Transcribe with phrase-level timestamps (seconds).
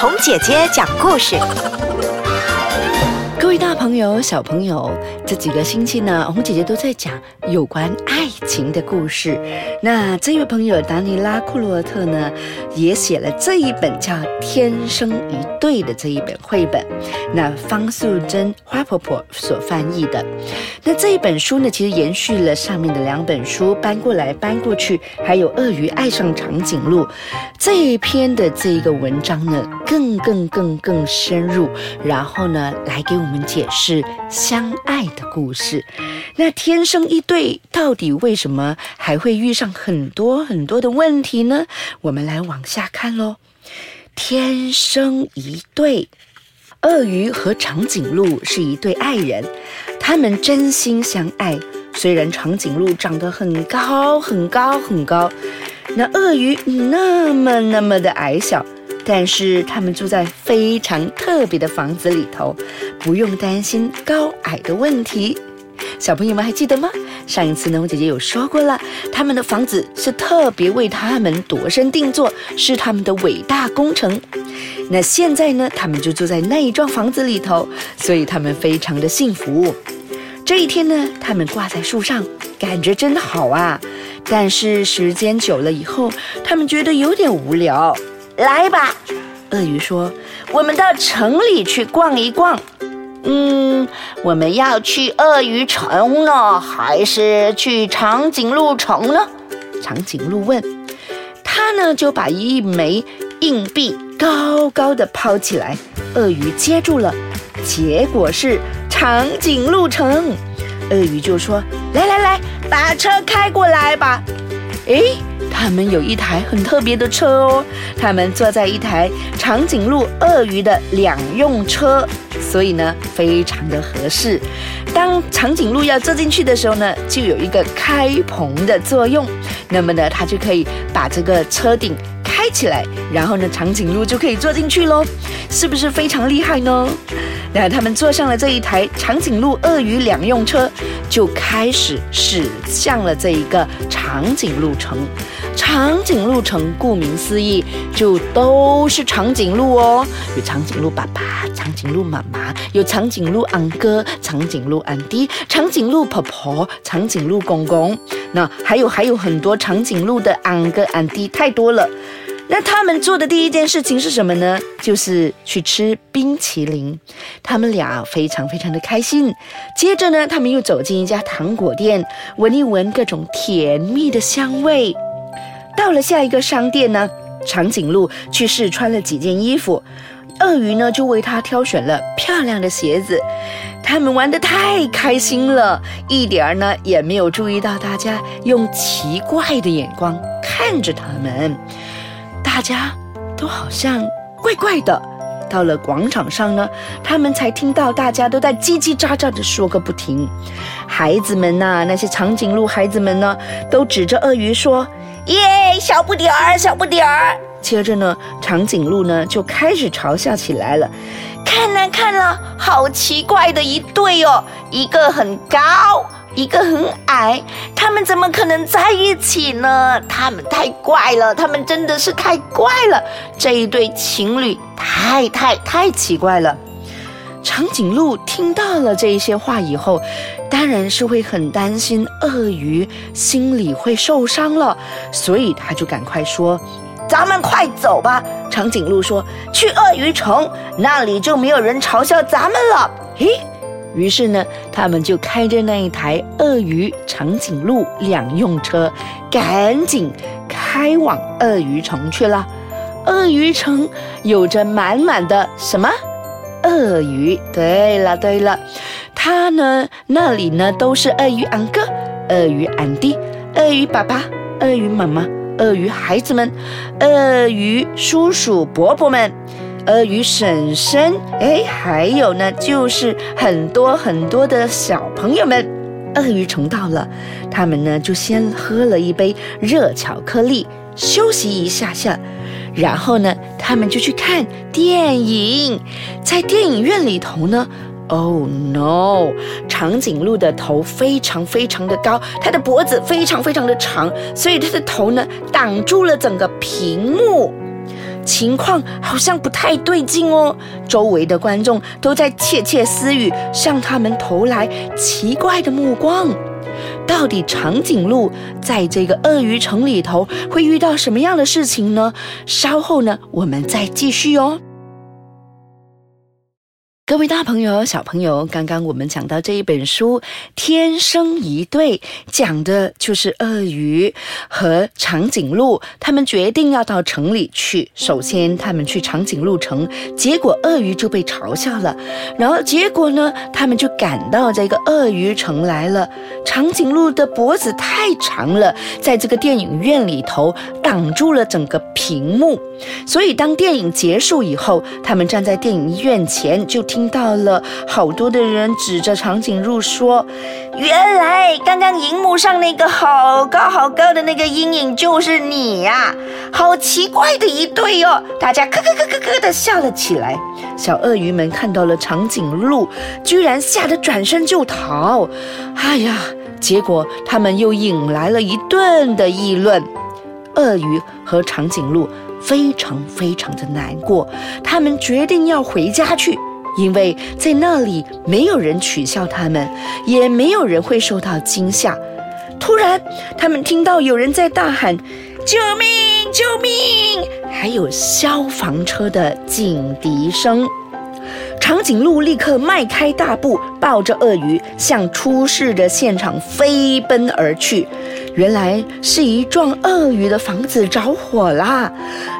[0.00, 1.36] 红姐姐讲故事。
[3.60, 4.90] 大朋友、小朋友，
[5.26, 7.12] 这几个星期呢，红姐姐都在讲
[7.46, 9.38] 有关爱情的故事。
[9.82, 12.32] 那这位朋友达尼拉库洛特呢，
[12.74, 16.84] 也写了这一本叫《天生一对》的这一本绘本。
[17.34, 20.24] 那方素珍花婆婆所翻译的。
[20.82, 27.06] 那这一本书呢，其实延续了上面的两本书，搬过来搬过去，还有鳄鱼爱上长颈鹿
[27.58, 31.68] 这一篇的这一个文章呢，更更更更深入，
[32.02, 33.44] 然后呢，来给我们。
[33.52, 35.84] 解释相爱的故事，
[36.36, 41.66] 那天生一对到底为什么还会遇上很多很多的问题呢？
[42.02, 43.38] 我们来往下看喽。
[44.14, 46.08] 天生一对，
[46.82, 49.44] 鳄鱼和长颈鹿是一对爱人，
[49.98, 51.58] 他们真心相爱。
[51.92, 55.28] 虽然长颈鹿长得很高很高很高，
[55.96, 58.64] 那鳄鱼那么那么的矮小。
[59.12, 62.54] 但是他们住在非常特别的房子里头，
[63.00, 65.36] 不用担心高矮的问题。
[65.98, 66.88] 小朋友们还记得吗？
[67.26, 74.20] 上一次呢，我姐姐有说过了，他们的房子是特别为他们度身定做，是他们的伟大工程。
[74.88, 79.74] 那现在呢，他们就住在那一幢房子里头，所以他们非常的幸福。
[80.44, 82.24] 这一天呢，他们挂在树上，
[82.60, 83.80] 感觉真好啊。
[84.26, 86.12] 但是时间久了以后，
[86.44, 87.92] 他们觉得有点无聊。
[88.40, 88.94] 来吧，
[89.50, 90.10] 鳄鱼说
[90.50, 92.58] ：“我们到城里去逛一逛。”
[93.22, 93.86] 嗯，
[94.24, 99.28] 我们要去鳄鱼城呢，还是去长颈鹿城呢？
[99.82, 100.62] 长颈鹿问。
[101.44, 103.04] 他呢就把一枚
[103.40, 105.76] 硬币高高的抛起来，
[106.14, 107.14] 鳄鱼接住了，
[107.62, 110.34] 结果是长颈鹿城。
[110.90, 114.22] 鳄鱼就说：“来来来，把车开过来吧。”
[114.86, 115.18] 诶。
[115.50, 117.64] 他们有一台很特别的车哦，
[117.98, 122.06] 他们坐在一台长颈鹿、鳄鱼的两用车，
[122.40, 124.40] 所以呢非常的合适。
[124.94, 129.26] 当长颈鹿要坐进去的时候呢，就有一个开篷的作用，
[129.68, 131.94] 那么呢它就可以把这个车顶
[132.24, 135.04] 开起来，然后呢长颈鹿就可以坐进去喽，
[135.50, 136.88] 是不是非常厉害呢？
[137.52, 140.70] 那他们坐上了这一台长颈鹿、鳄鱼两用车，
[141.08, 144.98] 就开始驶向了这一个长颈鹿城。
[145.60, 147.62] 长颈鹿城顾名思义，
[147.94, 150.06] 就都是长颈鹿哦。
[150.34, 157.96] 有长颈鹿爸爸、长颈鹿妈妈，有长颈鹿昂哥、长颈鹿安迪、长颈鹿婆婆、长颈鹿公公。
[158.32, 161.86] 那还有还有很多长颈鹿的昂哥、安迪，太多了。
[162.48, 164.58] 那他们做的第一件事情是什么呢？
[164.80, 166.98] 就是去吃冰淇淋。
[167.42, 169.32] 他们俩非常非常的开心。
[169.76, 172.02] 接着呢，他们又走进一家糖果店，
[172.38, 174.96] 闻一闻各种甜蜜的香味。
[175.80, 177.08] 到了下一个商店呢，
[177.46, 179.82] 长颈鹿去试穿了几件衣服，
[180.40, 183.18] 鳄鱼呢就为它挑选了漂亮的鞋子。
[183.82, 191.56] 他们玩的太开心了，一点儿呢也没有注意到大家用奇怪的眼光看着他们。
[192.44, 192.94] 大家
[193.34, 194.04] 都好像
[194.36, 195.09] 怪怪的。
[195.50, 196.66] 到了广场上呢，
[197.02, 200.26] 他们才听到大家都在叽叽喳喳的说个不停。
[200.86, 203.36] 孩子们呐，那些长颈鹿孩子们呢，
[203.70, 204.86] 都指着鳄鱼说
[205.26, 205.38] ：“耶，
[205.80, 210.88] 小不点儿，小不点儿。”接着呢，长颈鹿呢就开始嘲笑起来了
[211.44, 215.58] ：“看呐，看了，好奇怪的一对哦，一个很高。”
[216.34, 217.42] 一个很矮，
[217.74, 220.00] 他们怎么可能在一起呢？
[220.08, 223.02] 他们太怪了，他们真的是太怪了。
[223.36, 226.56] 这一对情侣太太太奇怪了。
[227.42, 230.00] 长颈鹿听到了这些话以后，
[230.48, 234.76] 当然是会很担心鳄鱼心里会受伤了，
[235.10, 236.60] 所以他就赶快说
[237.08, 243.28] ：“咱们快走吧。”长颈鹿说：“去鳄鱼城，那里就没有人嘲笑咱们了。”嘿。
[243.94, 248.92] 于是呢，他们就开着那一台鳄鱼长颈鹿两用车，
[249.30, 250.10] 赶紧
[250.48, 252.46] 开往鳄鱼城去了。
[253.06, 253.88] 鳄鱼城
[254.22, 255.88] 有着满满的什么？
[256.62, 257.38] 鳄鱼。
[257.52, 258.58] 对了对了，
[259.14, 261.80] 它呢那里呢都是鳄鱼安哥、
[262.28, 263.18] 鳄鱼安迪、
[263.56, 264.22] 鳄鱼爸爸、
[264.60, 265.26] 鳄鱼妈妈、
[265.58, 266.52] 鳄鱼孩子们、
[267.00, 269.32] 鳄鱼叔叔伯伯们。
[269.86, 275.66] 鳄鱼婶婶，哎，还有呢，就是很多很多的小朋友们。
[276.16, 277.08] 鳄鱼虫到了，
[277.50, 280.66] 他们呢就先喝了一杯热巧克力，
[280.96, 282.18] 休息一下下，
[282.74, 285.80] 然后呢，他们就去看电影。
[286.22, 287.64] 在电影院里头呢
[288.08, 289.32] ，Oh no！
[289.68, 297.54] 长颈鹿的头非常非常的高，它的脖子非常非常的长，所以它的头呢挡住了整个屏幕。
[298.30, 300.56] 情况好像不太对劲哦。
[300.86, 306.28] 周围的观众都在窃窃私语，向他们投来奇怪的目光。
[307.08, 308.30] 到底长颈鹿
[308.62, 312.14] 在这个鳄鱼城里头会遇到什么样的事情呢？
[312.46, 314.60] 稍后呢，我们再继续哦。
[317.10, 320.20] 各位大朋友、小朋友，刚刚我们讲到这一本书
[320.54, 321.98] 《天生一对》，
[322.30, 324.14] 讲的就是鳄鱼
[324.48, 327.90] 和长颈鹿，他们决定要到城里去。
[327.96, 331.96] 首先，他们去长颈鹿城，结果鳄鱼就被嘲笑了。
[332.38, 336.08] 然后，结果呢，他们就赶到这个鳄鱼城来了。
[336.44, 342.56] 长颈鹿的脖子太长了，在这个电影院里头挡住了整个屏幕，
[343.04, 346.99] 所以当电影结束以后，他们站在电影院前就听。
[347.00, 350.26] 听到了，好多的人指着长颈鹿说
[350.76, 356.14] ：“原来刚刚荧幕上那个好高好高的那个阴影就是你呀！
[356.52, 360.36] 好奇怪的一对哦！”大家咯咯咯咯咯的笑了起来。
[360.76, 362.86] 小鳄鱼们看到了长颈鹿，
[363.24, 365.26] 居然吓得转身就逃。
[365.76, 366.18] 哎呀，
[366.60, 369.82] 结果他们又引来了一顿的议论。
[370.56, 372.06] 鳄鱼和长颈鹿
[372.42, 374.28] 非常非常的难过，
[374.62, 376.38] 他们决定要回家去。
[376.76, 379.68] 因为在那里没有人取笑他们，
[380.06, 381.96] 也没有人会受到惊吓。
[382.58, 383.00] 突然，
[383.38, 384.96] 他们听到有人在大喊
[385.46, 385.88] ：“救命！
[386.32, 386.70] 救命！”
[387.50, 390.66] 还有消防车的警笛声。
[391.60, 397.86] 长颈鹿立刻迈开大步，抱着鳄鱼向出事的现场飞奔而去。
[398.40, 401.92] 原来是一幢鳄鱼的房子着火啦！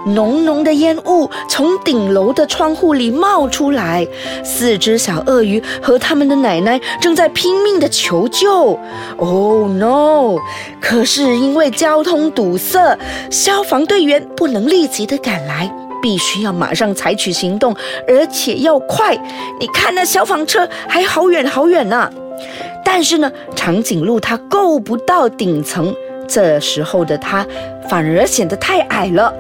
[0.06, 4.08] 浓浓的烟雾从顶楼的窗户里冒出来，
[4.42, 8.78] 四只小鳄鱼和他们的奶奶正在拼命的求救。
[9.18, 10.38] Oh no！
[10.80, 12.98] 可是因为交通堵塞，
[13.30, 15.70] 消防队员不能立即的赶来，
[16.00, 17.76] 必须要马上采取行动，
[18.08, 19.14] 而且要快。
[19.60, 22.10] 你看那消防车还好远好远呢。
[22.84, 25.94] 但是呢，长颈鹿它够不到顶层，
[26.28, 27.46] 这时候的它
[27.88, 29.32] 反而显得太矮了。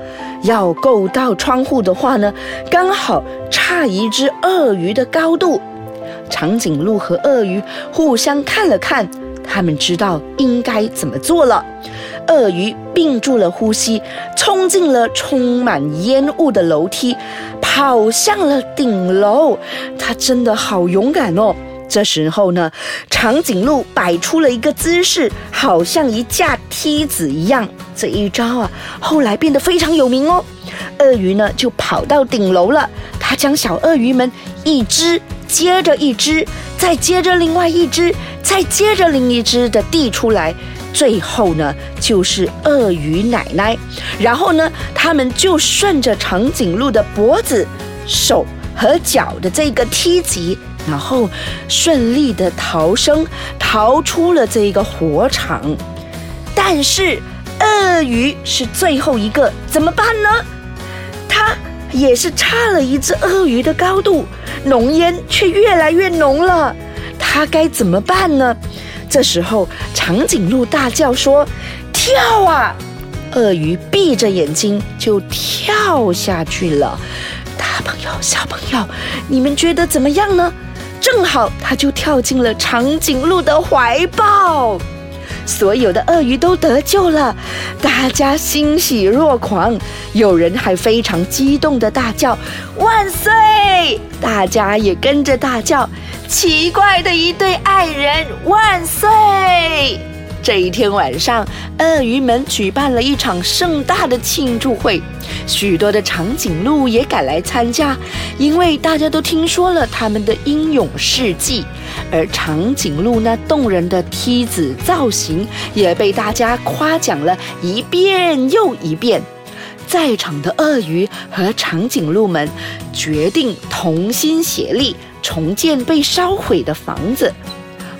[0.42, 2.32] 要够到窗户的话呢，
[2.70, 5.60] 刚好差一只鳄鱼的高度。
[6.30, 9.06] 长颈鹿和鳄鱼互相看了看，
[9.46, 11.64] 他们知道应该怎么做了。
[12.28, 14.00] 鳄鱼屏住了呼吸，
[14.36, 17.16] 冲进了充满烟雾的楼梯，
[17.60, 19.58] 跑向了顶楼。
[19.98, 21.54] 它真的好勇敢哦！
[21.90, 22.70] 这时候呢，
[23.10, 27.68] 长颈鹿摆出了一个姿势，好像一架梯子一样。
[27.96, 28.70] 这一招啊，
[29.00, 30.42] 后来变得非常有名哦。
[31.00, 32.88] 鳄鱼呢，就跑到顶楼了。
[33.18, 34.30] 它将小鳄鱼们
[34.64, 36.46] 一只接着一只，
[36.78, 40.54] 再接着另外一只，再接着另一只的递出来。
[40.92, 43.76] 最后呢，就是鳄鱼奶奶。
[44.18, 47.66] 然后呢，他们就顺着长颈鹿的脖子、
[48.06, 50.56] 手和脚的这个梯级。
[50.88, 51.28] 然后
[51.68, 53.26] 顺利的逃生，
[53.58, 55.76] 逃出了这一个火场。
[56.54, 57.20] 但是
[57.60, 60.28] 鳄鱼是最后一个，怎么办呢？
[61.28, 61.56] 它
[61.92, 64.24] 也是差了一只鳄鱼的高度，
[64.64, 66.74] 浓烟却越来越浓了。
[67.18, 68.56] 它该怎么办呢？
[69.08, 71.46] 这时候长颈鹿大叫说
[71.92, 72.74] ：“跳啊！”
[73.34, 76.98] 鳄鱼闭着眼睛就跳下去了。
[77.56, 78.88] 大朋友、小朋友，
[79.28, 80.52] 你们觉得怎么样呢？
[81.00, 84.78] 正好，他就跳进了长颈鹿的怀抱，
[85.46, 87.34] 所有的鳄鱼都得救了，
[87.80, 89.78] 大家欣喜若狂，
[90.12, 92.36] 有人还非常激动的大叫
[92.76, 95.88] “万岁”，大家也跟着大叫
[96.28, 99.08] “奇怪的一对爱人万岁”。
[100.42, 101.46] 这一天晚上，
[101.78, 105.00] 鳄鱼们举办了一场盛大的庆祝会，
[105.46, 107.96] 许多的长颈鹿也赶来参加，
[108.38, 111.64] 因为大家都听说了他们的英勇事迹，
[112.10, 119.22] 而长颈鹿那动人的梯子造型也被大家夸奖了一遍又一遍。
[119.86, 122.48] 在场的鳄鱼和长颈鹿们
[122.94, 127.30] 决定同心协力，重建被烧毁的房子。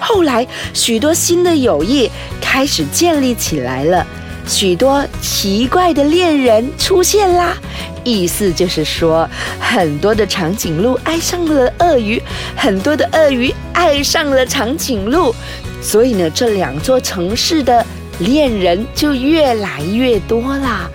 [0.00, 4.04] 后来，许多新的友谊开始建立起来了，
[4.46, 7.56] 许多奇怪的恋人出现啦。
[8.02, 9.28] 意思就是说，
[9.60, 12.20] 很多的长颈鹿爱上了鳄鱼，
[12.56, 15.34] 很多的鳄鱼爱上了长颈鹿，
[15.82, 17.84] 所以呢，这两座城市的
[18.20, 20.90] 恋人就越来越多啦。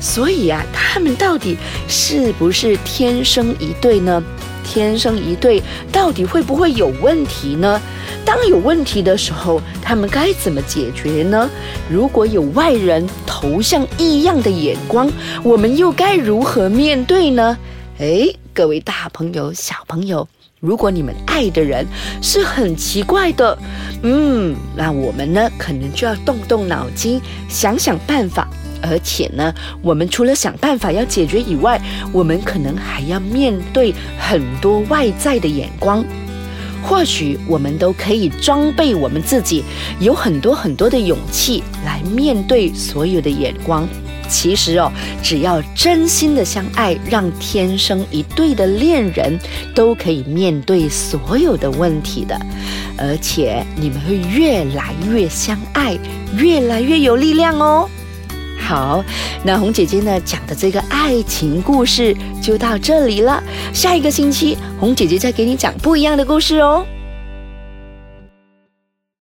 [0.00, 1.56] 所以啊，他们到底
[1.88, 4.22] 是不是天生一对呢？
[4.68, 7.80] 天生一对到底会不会有问题呢？
[8.24, 11.48] 当有问题的时候，他们该怎么解决呢？
[11.88, 15.10] 如果有外人投向异样的眼光，
[15.42, 17.56] 我们又该如何面对呢？
[17.98, 20.28] 诶，各位大朋友、小朋友，
[20.60, 21.86] 如果你们爱的人
[22.22, 23.56] 是很奇怪的，
[24.02, 28.46] 嗯，那我们呢，可能就要动动脑筋，想想办法。
[28.82, 31.80] 而且呢，我们除了想办法要解决以外，
[32.12, 36.04] 我们可能还要面对很多外在的眼光。
[36.80, 39.64] 或许我们都可以装备我们自己，
[39.98, 43.86] 有很多很多的勇气来面对所有的眼光。
[44.28, 44.92] 其实哦，
[45.22, 49.38] 只要真心的相爱，让天生一对的恋人
[49.74, 52.38] 都可以面对所有的问题的，
[52.96, 55.98] 而且你们会越来越相爱，
[56.36, 57.88] 越来越有力量哦。
[58.68, 59.02] 好，
[59.44, 63.42] 那红姐姐呢讲的这个爱情故事就到这里了。
[63.72, 66.84] 下一个星期，红姐姐再给你讲不一样的故事哦。